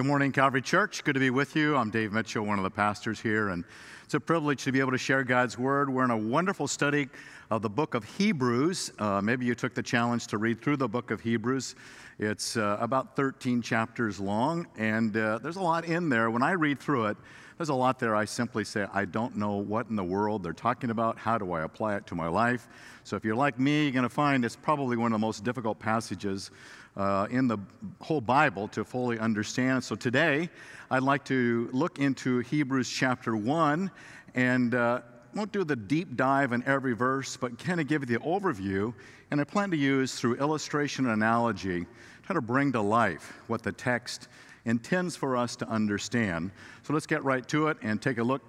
[0.00, 1.04] Good morning, Calvary Church.
[1.04, 1.76] Good to be with you.
[1.76, 3.66] I'm Dave Mitchell, one of the pastors here, and
[4.10, 5.88] it's a privilege to be able to share God's Word.
[5.88, 7.08] We're in a wonderful study
[7.48, 8.90] of the book of Hebrews.
[8.98, 11.76] Uh, maybe you took the challenge to read through the book of Hebrews.
[12.18, 16.28] It's uh, about 13 chapters long, and uh, there's a lot in there.
[16.28, 17.18] When I read through it,
[17.56, 18.16] there's a lot there.
[18.16, 21.16] I simply say, I don't know what in the world they're talking about.
[21.16, 22.66] How do I apply it to my life?
[23.04, 25.44] So if you're like me, you're going to find it's probably one of the most
[25.44, 26.50] difficult passages
[26.96, 27.58] uh, in the
[28.00, 29.84] whole Bible to fully understand.
[29.84, 30.48] So today,
[30.90, 33.90] I'd like to look into Hebrews chapter 1
[34.34, 35.00] and uh,
[35.34, 38.92] won't do the deep dive in every verse, but kind of give you the overview.
[39.30, 41.86] And I plan to use through illustration and analogy,
[42.24, 44.28] try to bring to life what the text
[44.64, 46.50] intends for us to understand.
[46.82, 48.42] So let's get right to it and take a look.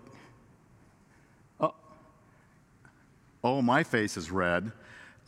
[1.60, 1.74] Oh,
[3.44, 4.72] oh my face is red.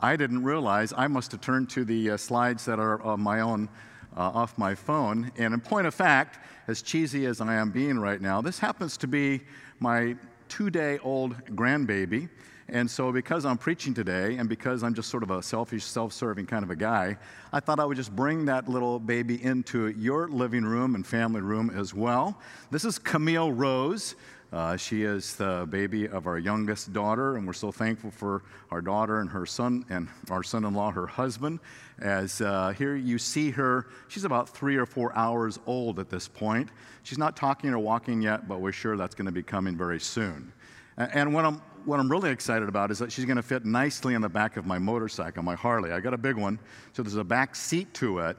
[0.00, 3.40] I didn't realize I must have turned to the uh, slides that are on my
[3.40, 3.68] own
[4.16, 5.32] uh, off my phone.
[5.36, 6.38] And in point of fact,
[6.68, 9.40] as cheesy as I am being right now, this happens to be
[9.84, 10.16] my
[10.48, 12.30] two day old grandbaby.
[12.70, 16.14] And so, because I'm preaching today and because I'm just sort of a selfish, self
[16.14, 17.18] serving kind of a guy,
[17.52, 21.42] I thought I would just bring that little baby into your living room and family
[21.42, 22.40] room as well.
[22.70, 24.16] This is Camille Rose.
[24.54, 28.80] Uh, she is the baby of our youngest daughter, and we're so thankful for our
[28.80, 31.58] daughter and her son, and our son in law, her husband.
[31.98, 36.28] As uh, here you see her, she's about three or four hours old at this
[36.28, 36.68] point.
[37.02, 39.98] She's not talking or walking yet, but we're sure that's going to be coming very
[39.98, 40.52] soon.
[40.98, 44.14] And what I'm, what I'm really excited about is that she's going to fit nicely
[44.14, 45.90] in the back of my motorcycle, my Harley.
[45.90, 46.60] I got a big one,
[46.92, 48.36] so there's a back seat to it.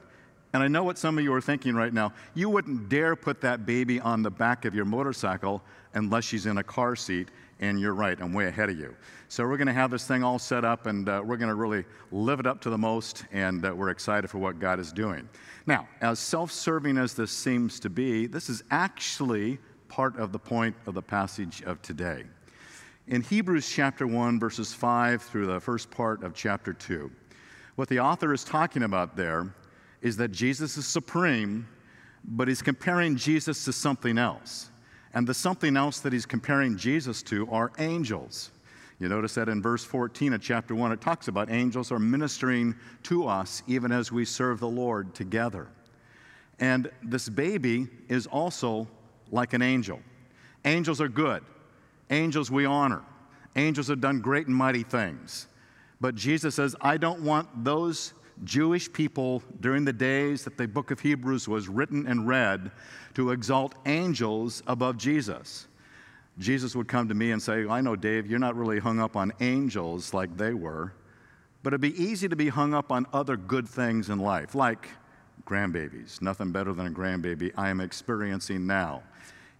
[0.56, 2.14] And I know what some of you are thinking right now.
[2.34, 5.62] You wouldn't dare put that baby on the back of your motorcycle
[5.96, 7.28] unless she's in a car seat.
[7.60, 8.96] And you're right, I'm way ahead of you.
[9.28, 11.56] So we're going to have this thing all set up and uh, we're going to
[11.56, 13.26] really live it up to the most.
[13.34, 15.28] And uh, we're excited for what God is doing.
[15.68, 20.40] Now, as self serving as this seems to be, this is actually part of the
[20.40, 22.24] point of the passage of today.
[23.08, 27.12] In Hebrews chapter 1, verses 5 through the first part of chapter 2,
[27.76, 29.54] what the author is talking about there
[30.06, 31.68] is that Jesus is supreme,
[32.24, 34.70] but he's comparing Jesus to something else.
[35.16, 38.52] And the something else that he's comparing Jesus to are angels.
[39.00, 42.76] You notice that in verse 14 of chapter 1, it talks about angels are ministering
[43.02, 45.70] to us even as we serve the Lord together.
[46.60, 48.88] And this baby is also
[49.32, 50.00] like an angel.
[50.66, 51.44] Angels are good.
[52.12, 53.02] Angels we honor.
[53.56, 55.48] Angels have done great and mighty things.
[56.00, 58.14] But Jesus says, I don't want those
[58.44, 62.72] Jewish people during the days that the book of Hebrews was written and read
[63.14, 65.68] to exalt angels above Jesus.
[66.38, 69.16] Jesus would come to me and say, I know, Dave, you're not really hung up
[69.16, 70.94] on angels like they were,
[71.64, 74.90] but it'd be easy to be hung up on other good things in life, like
[75.46, 76.22] grandbabies.
[76.22, 79.04] Nothing better than a grandbaby I am experiencing now.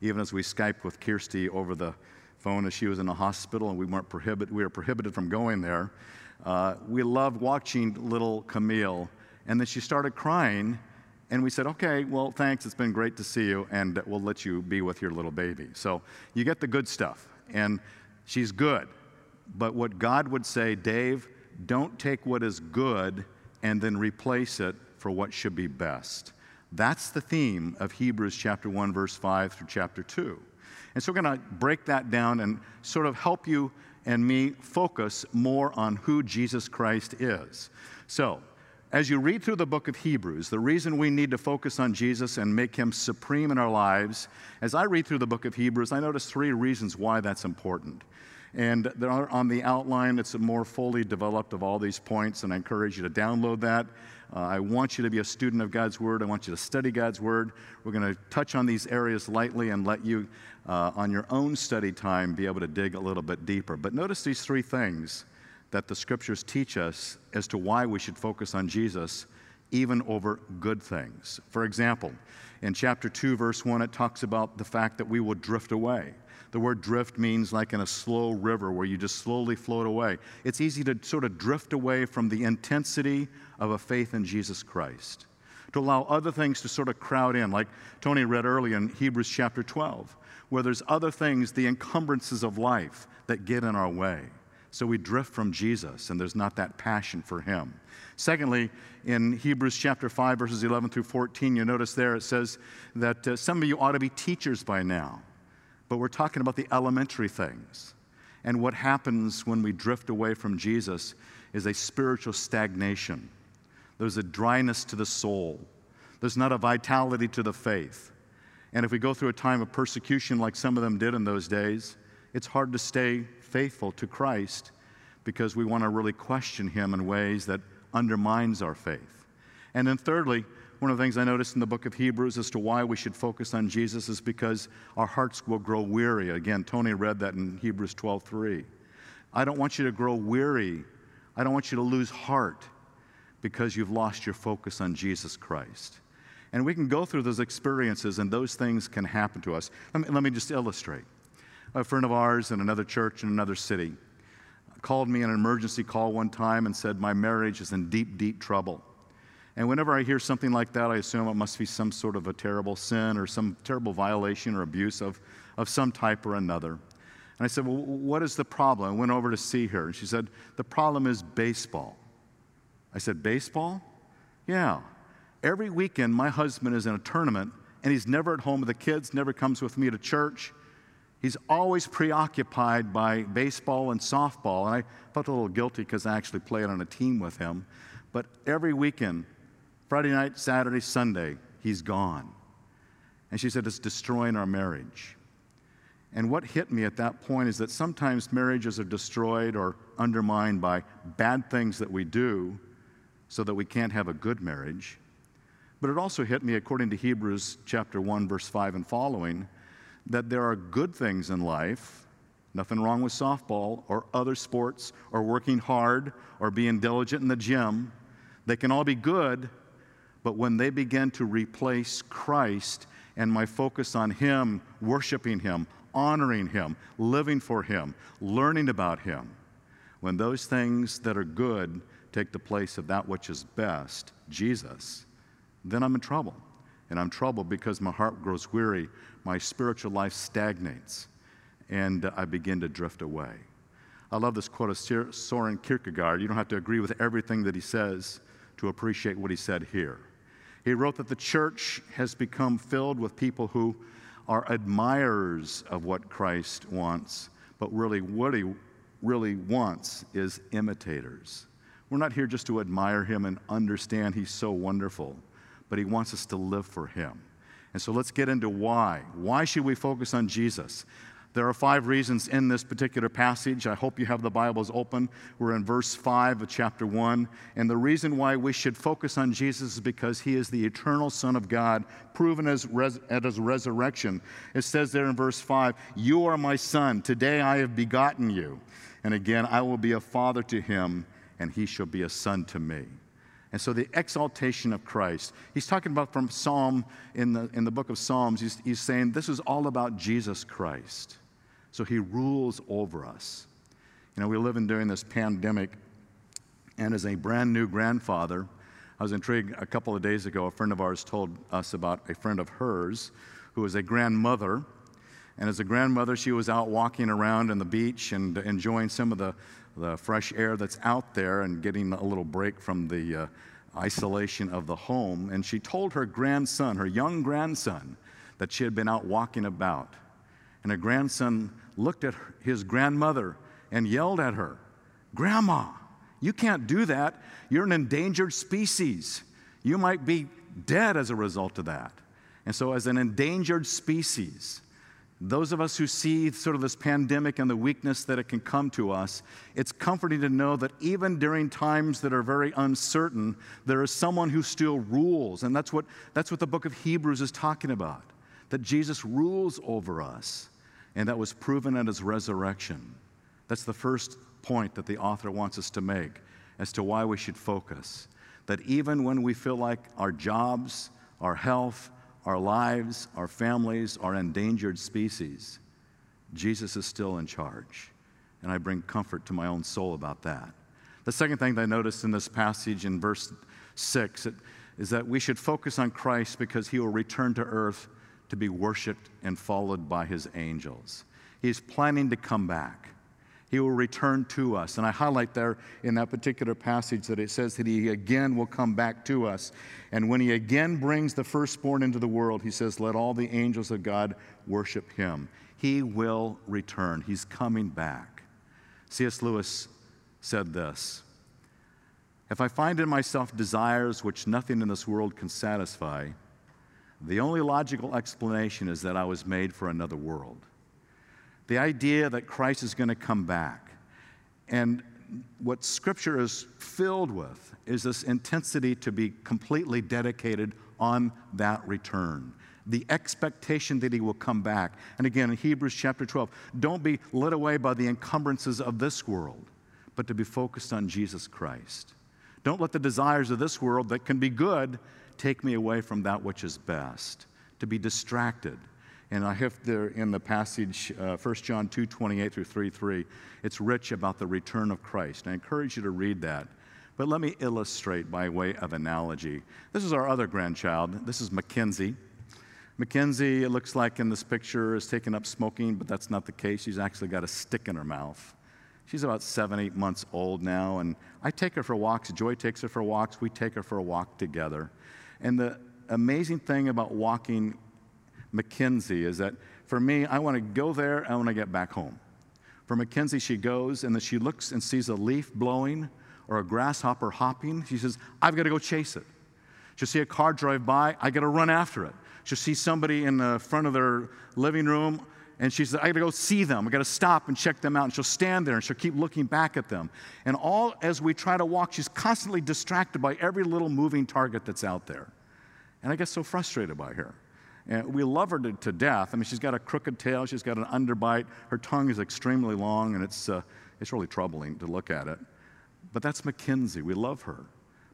[0.02, 1.96] Even as we Skype with Kirsty over the
[2.38, 5.30] phone as she was in the hospital and we weren't prohibited, we were prohibited from
[5.30, 5.92] going there.
[6.44, 9.10] Uh, we loved watching little Camille,
[9.48, 10.78] and then she started crying,
[11.32, 14.46] and we said, okay, well, thanks, it's been great to see you, and we'll let
[14.46, 15.68] you be with your little baby.
[15.74, 16.02] So
[16.34, 17.80] you get the good stuff, and
[18.26, 18.88] she's good.
[19.56, 21.28] But what God would say, Dave,
[21.66, 23.26] don't take what is good
[23.64, 26.34] and then replace it for what should be best.
[26.72, 30.40] That's the theme of Hebrews chapter 1, verse 5 through chapter 2.
[30.94, 33.72] And so we're going to break that down and sort of help you
[34.06, 37.70] and me focus more on who Jesus Christ is.
[38.08, 38.42] So,
[38.92, 41.94] as you read through the book of Hebrews, the reason we need to focus on
[41.94, 44.30] Jesus and make him supreme in our lives,
[44.62, 48.04] as I read through the book of Hebrews, I notice three reasons why that's important.
[48.54, 52.96] And on the outline, it's more fully developed of all these points, and I encourage
[52.96, 53.86] you to download that.
[54.34, 56.22] Uh, I want you to be a student of God's Word.
[56.22, 57.52] I want you to study God's Word.
[57.84, 60.28] We're going to touch on these areas lightly and let you,
[60.68, 63.78] uh, on your own study time, be able to dig a little bit deeper.
[63.78, 65.26] But notice these three things
[65.72, 69.26] that the Scriptures teach us as to why we should focus on Jesus
[69.72, 71.40] even over good things.
[71.50, 72.12] For example,
[72.62, 76.14] in chapter 2, verse 1, it talks about the fact that we will drift away.
[76.52, 80.18] The word drift means like in a slow river where you just slowly float away.
[80.46, 83.28] It's easy to sort of drift away from the intensity
[83.60, 85.26] of a faith in Jesus Christ,
[85.74, 87.68] to allow other things to sort of crowd in, like
[88.00, 90.16] Tony read earlier in Hebrews chapter 12,
[90.50, 94.22] where there's other things, the encumbrances of life that get in our way.
[94.76, 97.80] So we drift from Jesus, and there's not that passion for Him.
[98.18, 98.70] Secondly,
[99.06, 102.58] in Hebrews chapter 5, verses 11 through 14, you notice there it says
[102.94, 105.22] that uh, some of you ought to be teachers by now,
[105.88, 107.94] but we're talking about the elementary things.
[108.44, 111.16] And what happens when we drift away from Jesus
[111.54, 113.30] is a spiritual stagnation.
[113.98, 115.58] There's a dryness to the soul,
[116.20, 118.12] there's not a vitality to the faith.
[118.74, 121.24] And if we go through a time of persecution like some of them did in
[121.24, 121.96] those days,
[122.34, 123.24] it's hard to stay
[123.56, 124.72] faithful to Christ
[125.24, 127.62] because we want to really question Him in ways that
[127.94, 129.28] undermines our faith.
[129.74, 130.44] And then, thirdly,
[130.80, 132.98] one of the things I noticed in the book of Hebrews as to why we
[132.98, 134.68] should focus on Jesus is because
[134.98, 136.32] our hearts will grow weary.
[136.32, 138.66] Again, Tony read that in Hebrews 12:3.
[139.34, 140.84] I don't want you to grow weary.
[141.38, 142.62] I don't want you to lose heart
[143.40, 146.02] because you've lost your focus on Jesus Christ.
[146.52, 149.72] And we can go through those experiences, and those things can happen to us.
[149.94, 151.06] Let me, let me just illustrate.
[151.76, 153.94] A friend of ours in another church in another city
[154.82, 158.40] called me an emergency call one time and said, My marriage is in deep, deep
[158.40, 158.84] trouble.
[159.58, 162.28] And whenever I hear something like that, I assume it must be some sort of
[162.28, 165.20] a terrible sin or some terrible violation or abuse of,
[165.58, 166.74] of some type or another.
[166.74, 168.90] And I said, Well, what is the problem?
[168.90, 169.88] I went over to see her.
[169.88, 171.98] And she said, The problem is baseball.
[172.94, 173.82] I said, Baseball?
[174.48, 174.80] Yeah.
[175.44, 177.52] Every weekend, my husband is in a tournament,
[177.84, 180.54] and he's never at home with the kids, never comes with me to church.
[181.22, 184.68] He's always preoccupied by baseball and softball.
[184.68, 187.66] And I felt a little guilty because I actually played on a team with him.
[188.12, 189.26] But every weekend,
[189.90, 192.32] Friday night, Saturday, Sunday, he's gone.
[193.32, 195.18] And she said, It's destroying our marriage.
[196.14, 200.62] And what hit me at that point is that sometimes marriages are destroyed or undermined
[200.62, 200.84] by
[201.18, 202.58] bad things that we do
[203.28, 204.98] so that we can't have a good marriage.
[205.82, 209.48] But it also hit me, according to Hebrews chapter 1, verse 5 and following,
[210.08, 212.08] that there are good things in life,
[212.54, 217.36] nothing wrong with softball or other sports or working hard or being diligent in the
[217.36, 217.92] gym.
[218.46, 219.50] They can all be good,
[220.24, 222.88] but when they begin to replace Christ
[223.18, 229.30] and my focus on Him, worshiping Him, honoring Him, living for Him, learning about Him,
[230.02, 231.82] when those things that are good
[232.12, 235.06] take the place of that which is best, Jesus,
[235.64, 236.36] then I'm in trouble.
[236.90, 238.88] And I'm troubled because my heart grows weary,
[239.26, 241.08] my spiritual life stagnates,
[241.70, 243.32] and I begin to drift away.
[244.12, 246.22] I love this quote of Soren Kierkegaard.
[246.22, 248.22] You don't have to agree with everything that he says
[248.58, 250.00] to appreciate what he said here.
[250.64, 253.76] He wrote that the church has become filled with people who
[254.28, 257.30] are admirers of what Christ wants,
[257.60, 258.46] but really what he
[259.02, 261.48] really wants is imitators.
[261.90, 265.16] We're not here just to admire him and understand he's so wonderful
[265.70, 267.22] but He wants us to live for Him.
[267.76, 269.02] And so let's get into why.
[269.16, 270.86] Why should we focus on Jesus?
[271.34, 273.68] There are five reasons in this particular passage.
[273.68, 275.10] I hope you have the Bibles open.
[275.40, 277.28] We're in verse 5 of chapter 1.
[277.58, 281.10] And the reason why we should focus on Jesus is because he is the eternal
[281.10, 281.84] Son of God,
[282.14, 284.22] proven as res- at his resurrection.
[284.54, 287.02] It says there in verse 5 You are my Son.
[287.02, 288.58] Today I have begotten you.
[289.04, 291.06] And again, I will be a father to him,
[291.40, 292.86] and he shall be a son to me.
[293.56, 297.72] And so the exaltation of Christ, he's talking about from Psalm, in the, in the
[297.72, 301.20] book of Psalms, he's, he's saying this is all about Jesus Christ.
[301.72, 303.48] So he rules over us.
[304.18, 305.70] You know, we live in during this pandemic,
[306.78, 308.46] and as a brand new grandfather,
[309.00, 310.48] I was intrigued a couple of days ago.
[310.48, 313.14] A friend of ours told us about a friend of hers
[313.54, 314.66] who was a grandmother.
[315.38, 319.14] And as a grandmother, she was out walking around on the beach and enjoying some
[319.14, 319.34] of the
[319.78, 323.28] the fresh air that's out there and getting a little break from the uh,
[323.78, 325.30] isolation of the home.
[325.32, 327.98] And she told her grandson, her young grandson,
[328.38, 329.94] that she had been out walking about.
[330.64, 333.38] And her grandson looked at his grandmother
[333.72, 334.58] and yelled at her,
[335.14, 335.68] Grandma,
[336.20, 337.22] you can't do that.
[337.50, 339.24] You're an endangered species.
[339.64, 340.28] You might be
[340.66, 341.92] dead as a result of that.
[342.46, 344.62] And so, as an endangered species,
[345.22, 348.42] those of us who see sort of this pandemic and the weakness that it can
[348.42, 349.24] come to us,
[349.56, 354.30] it's comforting to know that even during times that are very uncertain, there is someone
[354.30, 355.44] who still rules.
[355.44, 358.04] And that's what, that's what the book of Hebrews is talking about
[358.50, 360.50] that Jesus rules over us.
[360.96, 362.96] And that was proven at his resurrection.
[363.48, 366.22] That's the first point that the author wants us to make
[366.60, 368.08] as to why we should focus.
[368.46, 371.90] That even when we feel like our jobs, our health,
[372.26, 375.60] our lives, our families, our endangered species,
[376.34, 377.92] Jesus is still in charge.
[378.42, 380.50] And I bring comfort to my own soul about that.
[381.04, 383.32] The second thing that I noticed in this passage in verse
[383.76, 384.28] 6
[384.78, 387.88] is that we should focus on Christ because he will return to earth
[388.30, 391.06] to be worshiped and followed by his angels.
[391.42, 392.90] He's planning to come back.
[393.52, 394.78] He will return to us.
[394.78, 398.48] And I highlight there in that particular passage that it says that He again will
[398.48, 399.52] come back to us.
[399.92, 403.30] And when He again brings the firstborn into the world, He says, Let all the
[403.30, 404.16] angels of God
[404.48, 405.30] worship Him.
[405.58, 407.04] He will return.
[407.06, 408.24] He's coming back.
[408.90, 409.22] C.S.
[409.22, 409.68] Lewis
[410.22, 411.04] said this
[412.30, 416.10] If I find in myself desires which nothing in this world can satisfy,
[417.02, 420.38] the only logical explanation is that I was made for another world.
[421.48, 423.72] The idea that Christ is going to come back.
[424.50, 424.84] And
[425.40, 432.34] what Scripture is filled with is this intensity to be completely dedicated on that return.
[432.68, 434.74] The expectation that he will come back.
[434.98, 439.08] And again, in Hebrews chapter 12, don't be led away by the encumbrances of this
[439.08, 439.46] world,
[439.96, 441.94] but to be focused on Jesus Christ.
[442.44, 444.80] Don't let the desires of this world that can be good
[445.18, 447.28] take me away from that which is best.
[447.60, 448.58] To be distracted
[449.12, 453.06] and I have there in the passage, uh, 1 John 2 28 through 3 3,
[453.44, 455.28] it's rich about the return of Christ.
[455.28, 456.48] I encourage you to read that.
[456.98, 459.42] But let me illustrate by way of analogy.
[459.74, 461.06] This is our other grandchild.
[461.06, 461.96] This is Mackenzie.
[462.78, 466.32] Mackenzie, it looks like in this picture, is taking up smoking, but that's not the
[466.32, 466.64] case.
[466.64, 468.34] She's actually got a stick in her mouth.
[468.86, 472.12] She's about seven, eight months old now, and I take her for walks.
[472.12, 473.20] Joy takes her for walks.
[473.20, 474.72] We take her for a walk together.
[475.22, 475.58] And the
[475.90, 477.58] amazing thing about walking
[478.36, 479.34] Mackenzie is that
[479.66, 482.00] for me, I want to go there, I want to get back home.
[482.66, 485.90] For Mackenzie, she goes and then she looks and sees a leaf blowing
[486.28, 487.64] or a grasshopper hopping.
[487.66, 489.04] She says, I've got to go chase it.
[489.76, 491.94] She'll see a car drive by, I got to run after it.
[492.24, 495.06] She'll see somebody in the front of their living room,
[495.40, 496.68] and she says, I gotta go see them.
[496.68, 497.84] I gotta stop and check them out.
[497.86, 499.90] And she'll stand there and she'll keep looking back at them.
[500.24, 504.46] And all as we try to walk, she's constantly distracted by every little moving target
[504.46, 505.08] that's out there.
[505.84, 507.14] And I get so frustrated by her.
[507.68, 509.10] And we love her to, to, death.
[509.14, 512.56] I mean, she's got a crooked tail, she's got an underbite, her tongue is extremely
[512.56, 513.42] long, and it's, uh,
[513.82, 515.20] it's really troubling to look at it.
[515.92, 516.82] But that's Mackenzie.
[516.82, 517.46] We love her.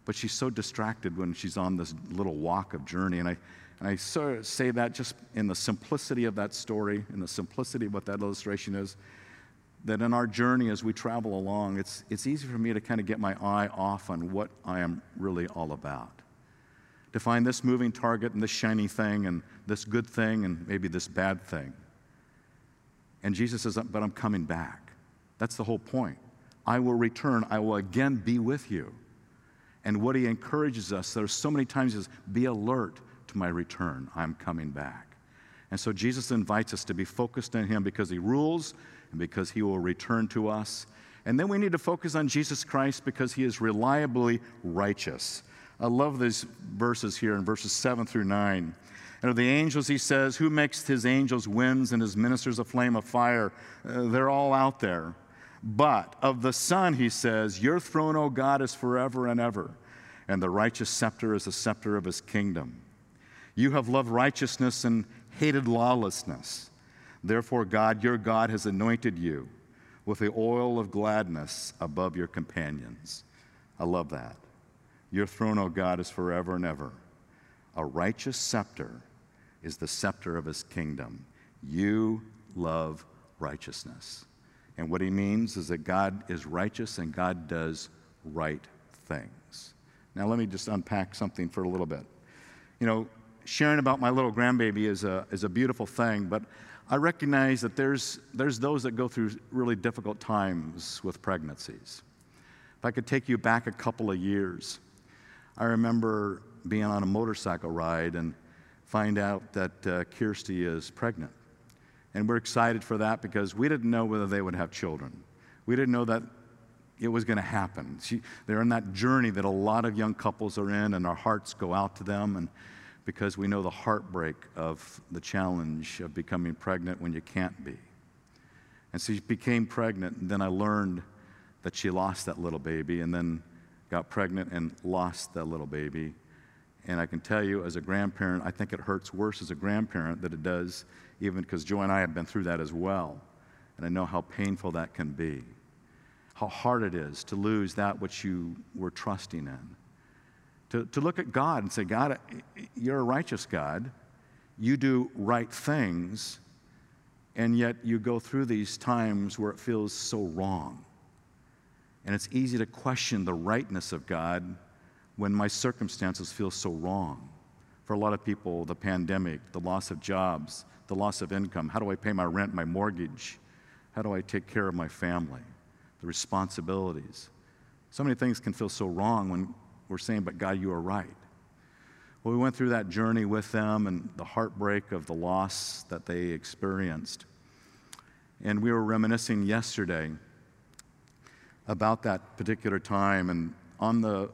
[0.04, 3.20] But she's so distracted when she's on this little walk of journey.
[3.20, 3.38] And I,
[3.80, 7.28] and I sort of say that just in the simplicity of that story, in the
[7.28, 8.98] simplicity of what that illustration is,
[9.86, 13.00] that in our journey as we travel along, it's, it's easy for me to kind
[13.00, 16.22] of get my eye off on what I am really all about
[17.14, 20.88] to find this moving target and this shiny thing and this good thing and maybe
[20.88, 21.74] this bad thing.
[23.24, 24.92] And Jesus says, But I'm coming back.
[25.38, 26.18] That's the whole point.
[26.66, 28.94] I will return, I will again be with you.
[29.84, 34.10] And what he encourages us, there's so many times, is be alert to my return.
[34.16, 35.16] I'm coming back.
[35.72, 38.74] And so Jesus invites us to be focused on him because he rules
[39.12, 40.86] and because he will return to us.
[41.26, 45.44] And then we need to focus on Jesus Christ because he is reliably righteous.
[45.82, 46.46] I love these
[46.76, 48.76] verses here in verses 7 through 9.
[49.24, 52.64] And of the angels, he says, Who makes his angels winds and his ministers a
[52.64, 53.52] flame of fire?
[53.88, 55.16] Uh, they're all out there.
[55.64, 59.72] But of the Son, he says, Your throne, O God, is forever and ever,
[60.28, 62.82] and the righteous scepter is the scepter of his kingdom.
[63.56, 65.06] You have loved righteousness and
[65.40, 66.70] hated lawlessness.
[67.24, 69.50] Therefore, God, your God, has anointed you
[70.06, 73.24] with the oil of gladness above your companions.
[73.80, 74.36] I love that.
[75.12, 76.92] Your throne, O God, is forever and ever.
[77.76, 79.02] A righteous scepter
[79.62, 81.26] is the scepter of his kingdom.
[81.64, 82.22] You
[82.56, 83.06] love
[83.40, 84.26] righteousness.
[84.78, 87.90] And what he means is that God is righteous and God does
[88.26, 88.66] right
[89.06, 89.74] things.
[90.16, 92.06] Now, let me just unpack something for a little bit.
[92.80, 93.08] You know,
[93.46, 96.44] sharing about my little grandbaby is a, is a beautiful thing, but
[96.90, 102.02] I recognize that there's, there's those that go through really difficult times with pregnancies.
[102.78, 104.80] If I could take you back a couple of years,
[105.58, 108.34] I remember being on a motorcycle ride and
[108.86, 111.32] find out that uh, Kirsty is pregnant.
[112.14, 115.24] And we're excited for that because we didn't know whether they would have children.
[115.66, 116.24] We didn't know that
[117.00, 118.00] it was going to happen.
[118.02, 121.16] She, they're in that journey that a lot of young couples are in, and our
[121.16, 122.36] hearts go out to them.
[122.36, 122.50] And
[123.06, 127.78] because we know the heartbreak of the challenge of becoming pregnant when you can't be.
[128.94, 131.02] And so she became pregnant, and then I learned
[131.64, 133.42] that she lost that little baby, and then
[133.92, 136.14] got pregnant and lost that little baby.
[136.88, 139.56] And I can tell you, as a grandparent, I think it hurts worse as a
[139.56, 140.86] grandparent than it does,
[141.20, 143.22] even because Joy and I have been through that as well.
[143.78, 145.44] And I know how painful that can be,
[146.34, 149.76] how hard it is to lose that which you were trusting in.
[150.70, 152.18] To, to look at God and say, God,
[152.76, 153.92] you're a righteous God.
[154.58, 156.40] You do right things,
[157.36, 160.86] and yet you go through these times where it feels so wrong.
[162.06, 164.56] And it's easy to question the rightness of God
[165.18, 167.30] when my circumstances feel so wrong.
[167.86, 171.70] For a lot of people, the pandemic, the loss of jobs, the loss of income,
[171.70, 173.38] how do I pay my rent, my mortgage,
[173.92, 175.42] How do I take care of my family?
[176.00, 177.30] The responsibilities.
[177.90, 179.54] So many things can feel so wrong when
[179.90, 181.06] we're saying, But God, you are right.
[182.24, 186.06] Well, we went through that journey with them and the heartbreak of the loss that
[186.06, 187.26] they experienced.
[188.44, 190.12] And we were reminiscing yesterday
[191.72, 193.30] about that particular time.
[193.30, 194.30] And on the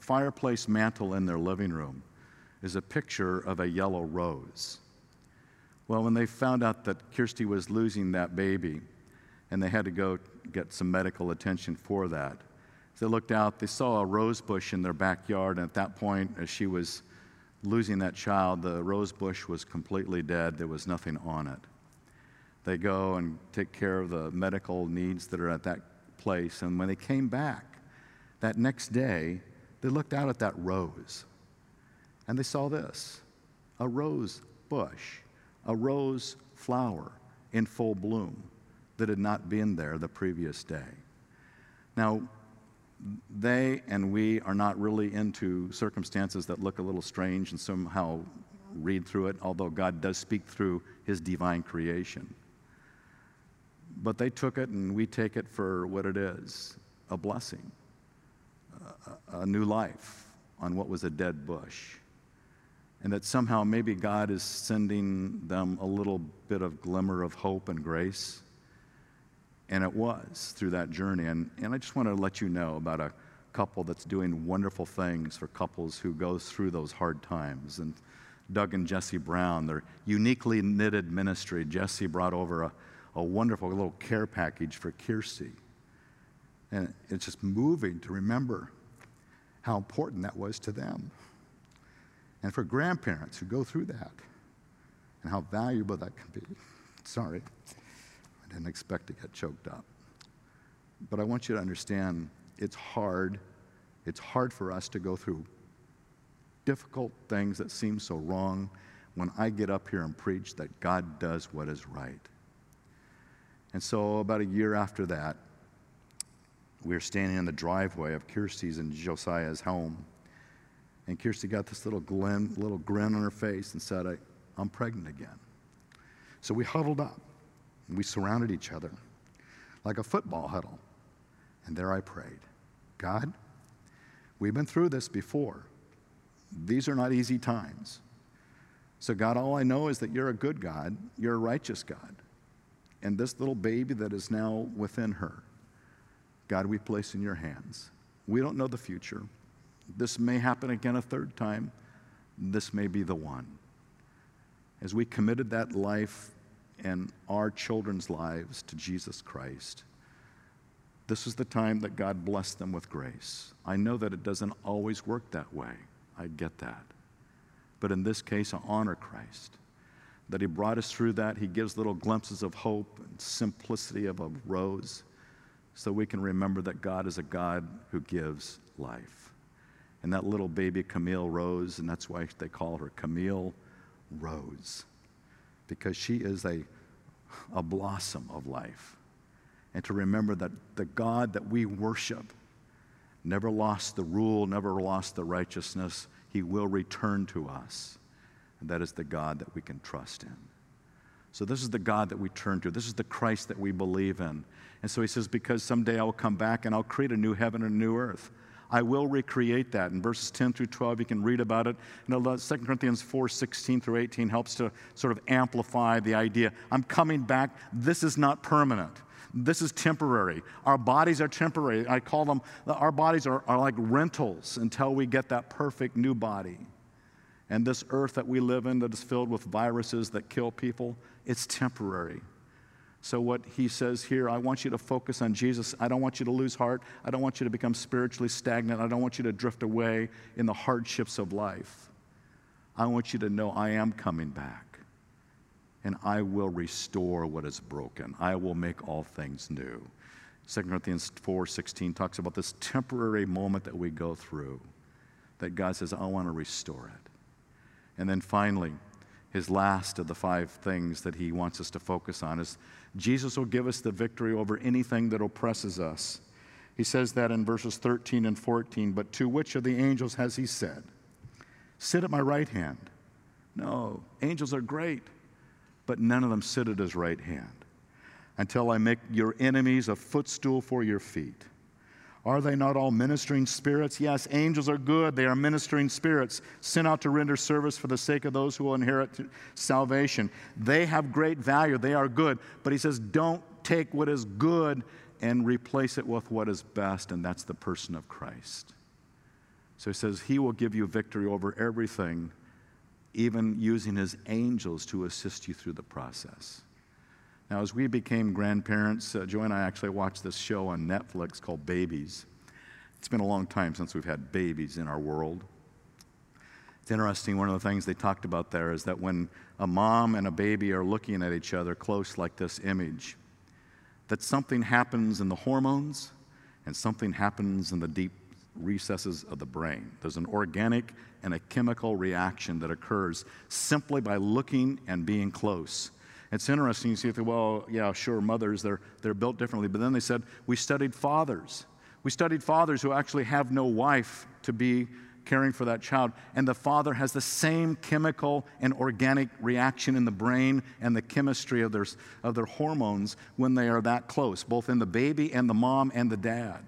[0.00, 2.02] fireplace mantle in their living room
[2.62, 4.78] is a picture of a yellow rose.
[5.86, 8.80] Well, when they found out that Kirsty was losing that baby
[9.50, 10.18] and they had to go
[10.50, 12.38] get some medical attention for that,
[12.98, 15.58] they looked out, they saw a rose bush in their backyard.
[15.58, 17.02] And at that point, as she was
[17.62, 20.58] losing that child, the rose bush was completely dead.
[20.58, 21.60] There was nothing on it.
[22.64, 25.87] They go and take care of the medical needs that are at that
[26.18, 26.62] place.
[26.62, 27.78] And when they came back
[28.40, 29.40] that next day,
[29.80, 31.24] they looked out at that rose
[32.26, 33.20] and they saw this
[33.80, 35.20] a rose bush,
[35.66, 37.12] a rose flower
[37.52, 38.42] in full bloom
[38.96, 40.90] that had not been there the previous day.
[41.96, 42.20] Now,
[43.38, 48.20] they and we are not really into circumstances that look a little strange and somehow
[48.74, 52.32] read through it, although God does speak through his divine creation.
[54.02, 56.76] But they took it and we take it for what it is
[57.10, 57.72] a blessing,
[59.32, 60.26] a, a new life
[60.60, 61.94] on what was a dead bush.
[63.02, 67.68] And that somehow maybe God is sending them a little bit of glimmer of hope
[67.68, 68.42] and grace
[69.68, 71.26] and it was through that journey.
[71.26, 73.12] And, and I just want to let you know about a
[73.52, 77.78] couple that's doing wonderful things for couples who go through those hard times.
[77.78, 77.94] And
[78.52, 82.72] Doug and Jesse Brown, their uniquely knitted ministry, Jesse brought over a,
[83.18, 85.52] a wonderful little care package for Kirsty.
[86.70, 88.70] And it's just moving to remember
[89.62, 91.10] how important that was to them.
[92.42, 94.12] And for grandparents who go through that,
[95.22, 96.46] and how valuable that can be.
[97.04, 97.42] Sorry.
[97.68, 99.84] I didn't expect to get choked up.
[101.10, 103.38] But I want you to understand it's hard.
[104.06, 105.44] It's hard for us to go through
[106.64, 108.70] difficult things that seem so wrong
[109.14, 112.20] when I get up here and preach that God does what is right.
[113.72, 115.36] And so, about a year after that,
[116.84, 120.04] we were standing in the driveway of Kirsty's and Josiah's home.
[121.06, 124.16] And Kirsty got this little, grin, little grin on her face and said, I,
[124.56, 125.38] I'm pregnant again.
[126.40, 127.20] So we huddled up.
[127.88, 128.90] We surrounded each other
[129.84, 130.78] like a football huddle.
[131.66, 132.40] And there I prayed
[132.98, 133.32] God,
[134.38, 135.64] we've been through this before.
[136.64, 138.00] These are not easy times.
[139.00, 142.16] So, God, all I know is that you're a good God, you're a righteous God.
[143.02, 145.42] And this little baby that is now within her,
[146.48, 147.90] God, we place in your hands.
[148.26, 149.22] We don't know the future.
[149.96, 151.70] This may happen again a third time.
[152.36, 153.46] This may be the one.
[154.80, 156.30] As we committed that life
[156.84, 159.84] and our children's lives to Jesus Christ.
[161.06, 163.52] This is the time that God blessed them with grace.
[163.64, 165.72] I know that it doesn't always work that way.
[166.18, 166.84] I get that.
[167.80, 169.56] But in this case, I honor Christ.
[170.28, 171.38] That He brought us through that.
[171.38, 175.04] He gives little glimpses of hope and simplicity of a rose
[175.74, 179.32] so we can remember that God is a God who gives life.
[180.02, 183.52] And that little baby Camille Rose, and that's why they call her Camille
[184.20, 184.84] Rose
[185.68, 186.64] because she is a,
[187.54, 188.96] a blossom of life.
[189.74, 192.32] And to remember that the God that we worship
[193.22, 196.08] never lost the rule, never lost the righteousness.
[196.30, 197.97] He will return to us.
[198.60, 200.36] And that is the God that we can trust in.
[201.30, 202.70] So, this is the God that we turn to.
[202.70, 204.44] This is the Christ that we believe in.
[204.82, 207.34] And so he says, Because someday I will come back and I'll create a new
[207.34, 208.30] heaven and a new earth.
[208.70, 209.92] I will recreate that.
[209.92, 211.76] In verses 10 through 12, you can read about it.
[212.06, 216.52] And 2 uh, Corinthians 4 16 through 18 helps to sort of amplify the idea
[216.70, 217.56] I'm coming back.
[217.72, 219.02] This is not permanent.
[219.34, 220.42] This is temporary.
[220.64, 221.86] Our bodies are temporary.
[221.86, 226.14] I call them, our bodies are, are like rentals until we get that perfect new
[226.14, 226.58] body.
[227.50, 230.96] And this earth that we live in that is filled with viruses that kill people,
[231.24, 232.20] it's temporary.
[233.00, 235.74] So, what he says here, I want you to focus on Jesus.
[235.78, 236.82] I don't want you to lose heart.
[237.04, 238.80] I don't want you to become spiritually stagnant.
[238.80, 241.88] I don't want you to drift away in the hardships of life.
[242.76, 244.68] I want you to know I am coming back
[245.84, 248.14] and I will restore what is broken.
[248.20, 249.82] I will make all things new.
[250.46, 254.60] 2 Corinthians 4:16 talks about this temporary moment that we go through
[255.38, 257.07] that God says I want to restore it.
[257.98, 258.72] And then finally,
[259.30, 262.56] his last of the five things that he wants us to focus on is
[262.96, 266.20] Jesus will give us the victory over anything that oppresses us.
[266.76, 268.92] He says that in verses 13 and 14.
[268.92, 270.82] But to which of the angels has he said,
[271.78, 272.78] Sit at my right hand?
[273.54, 275.02] No, angels are great,
[275.86, 277.64] but none of them sit at his right hand
[278.38, 281.44] until I make your enemies a footstool for your feet.
[282.24, 284.00] Are they not all ministering spirits?
[284.00, 285.16] Yes, angels are good.
[285.16, 288.64] They are ministering spirits sent out to render service for the sake of those who
[288.64, 289.10] will inherit
[289.54, 290.30] salvation.
[290.56, 291.78] They have great value.
[291.78, 292.38] They are good.
[292.64, 294.82] But he says, don't take what is good
[295.20, 298.74] and replace it with what is best, and that's the person of Christ.
[299.76, 302.32] So he says, He will give you victory over everything,
[303.14, 306.62] even using His angels to assist you through the process.
[307.50, 311.40] Now, as we became grandparents, uh, Joy and I actually watched this show on Netflix
[311.40, 312.26] called Babies.
[312.98, 315.44] It's been a long time since we've had babies in our world.
[316.82, 320.14] It's interesting, one of the things they talked about there is that when a mom
[320.14, 323.16] and a baby are looking at each other close like this image,
[324.08, 326.12] that something happens in the hormones
[326.66, 328.12] and something happens in the deep
[328.56, 329.90] recesses of the brain.
[330.00, 335.90] There's an organic and a chemical reaction that occurs simply by looking and being close.
[336.30, 336.90] It's interesting.
[336.90, 339.68] You see, they, well, yeah, sure, mothers, they're, they're built differently.
[339.68, 341.66] But then they said, we studied fathers.
[342.02, 344.88] We studied fathers who actually have no wife to be
[345.24, 346.12] caring for that child.
[346.34, 351.02] And the father has the same chemical and organic reaction in the brain and the
[351.02, 351.86] chemistry of their,
[352.22, 355.92] of their hormones when they are that close, both in the baby and the mom
[355.94, 356.62] and the dad.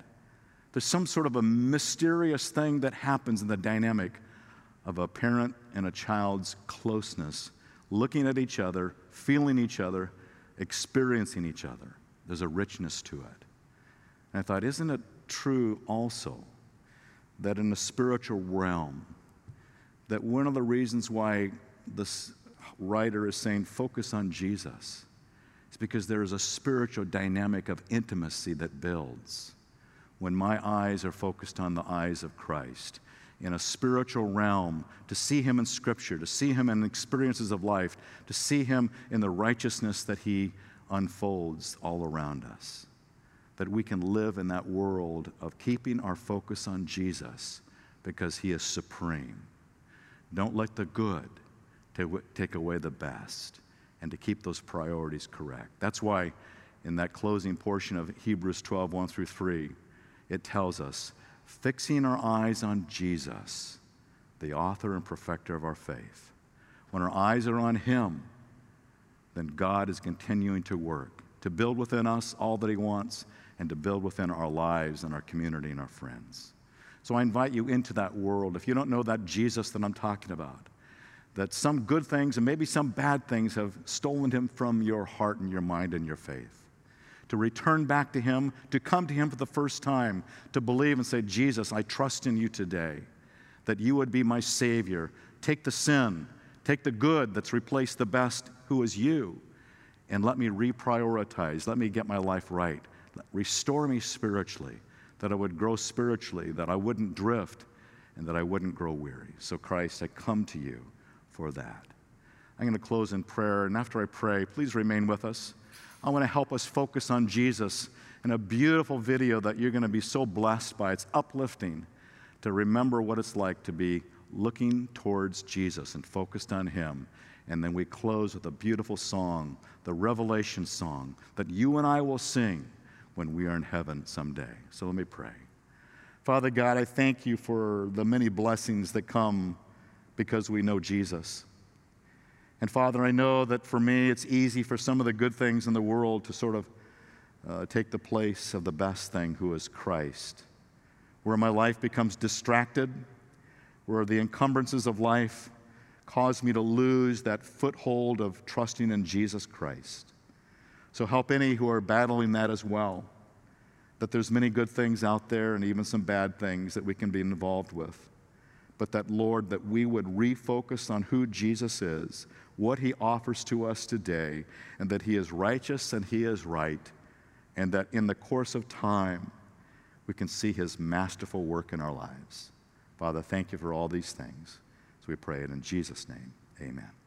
[0.73, 4.13] There's some sort of a mysterious thing that happens in the dynamic
[4.85, 7.51] of a parent and a child's closeness,
[7.91, 10.13] looking at each other, feeling each other,
[10.59, 11.97] experiencing each other.
[12.27, 13.45] There's a richness to it.
[14.33, 16.45] And I thought, isn't it true also
[17.41, 19.05] that in the spiritual realm,
[20.09, 21.51] that one of the reasons why
[21.87, 22.33] this
[22.79, 25.05] writer is saying focus on Jesus
[25.71, 29.53] is because there is a spiritual dynamic of intimacy that builds
[30.19, 33.01] when my eyes are focused on the eyes of Christ
[33.41, 37.65] in a spiritual realm, to see Him in Scripture, to see Him in experiences of
[37.65, 40.53] life, to see Him in the righteousness that He
[40.91, 42.87] unfolds all around us.
[43.57, 47.63] That we can live in that world of keeping our focus on Jesus
[48.03, 49.41] because He is supreme.
[50.35, 51.29] Don't let the good
[52.35, 53.61] take away the best
[54.03, 55.69] and to keep those priorities correct.
[55.81, 56.33] That's why
[56.85, 59.71] in that closing portion of Hebrews 12, 1 through 3,
[60.31, 61.13] it tells us
[61.51, 63.79] fixing our eyes on Jesus,
[64.39, 66.33] the author and perfecter of our faith.
[66.93, 68.23] When our eyes are on Him,
[69.35, 71.11] then God is continuing to work
[71.41, 73.25] to build within us all that He wants
[73.59, 76.53] and to build within our lives and our community and our friends.
[77.03, 78.57] So I invite you into that world.
[78.57, 80.69] If you don't know that Jesus that I'm talking about,
[81.35, 85.41] that some good things and maybe some bad things have stolen him from your heart
[85.41, 86.61] and your mind and your faith
[87.31, 90.99] to return back to Him, to come to Him for the first time, to believe
[90.99, 92.99] and say, Jesus, I trust in you today,
[93.65, 95.13] that you would be my Savior.
[95.41, 96.27] Take the sin,
[96.65, 99.41] take the good that's replaced the best, who is you,
[100.09, 101.69] and let me reprioritize.
[101.69, 102.83] Let me get my life right.
[103.33, 104.77] Restore me spiritually,
[105.21, 107.65] that I would grow spiritually, that I wouldn't drift,
[108.17, 109.35] and that I wouldn't grow weary.
[109.39, 110.85] So, Christ, I come to you
[111.31, 111.87] for that.
[112.59, 115.55] I'm going to close in prayer, and after I pray, please remain with us.
[116.03, 117.91] I want to help us focus on Jesus
[118.25, 120.93] in a beautiful video that you're going to be so blessed by.
[120.93, 121.87] It's uplifting
[122.43, 127.07] to remember what it's like to be looking towards Jesus and focused on Him.
[127.49, 132.01] And then we close with a beautiful song, the Revelation song, that you and I
[132.01, 132.65] will sing
[133.15, 134.55] when we are in heaven someday.
[134.71, 135.33] So let me pray.
[136.23, 139.59] Father God, I thank you for the many blessings that come
[140.17, 141.45] because we know Jesus.
[142.61, 145.67] And Father, I know that for me, it's easy for some of the good things
[145.67, 146.67] in the world to sort of
[147.49, 150.43] uh, take the place of the best thing, who is Christ.
[151.23, 152.93] Where my life becomes distracted,
[153.87, 155.51] where the encumbrances of life
[156.05, 160.13] cause me to lose that foothold of trusting in Jesus Christ.
[160.93, 163.05] So help any who are battling that as well.
[164.01, 167.11] That there's many good things out there and even some bad things that we can
[167.11, 168.11] be involved with.
[168.77, 172.27] But that, Lord, that we would refocus on who Jesus is,
[172.61, 174.45] what he offers to us today,
[174.79, 176.93] and that he is righteous and he is right,
[177.57, 179.31] and that in the course of time,
[180.07, 182.53] we can see his masterful work in our lives.
[182.99, 184.59] Father, thank you for all these things.
[185.01, 186.35] So we pray it in Jesus' name.
[186.61, 187.00] Amen.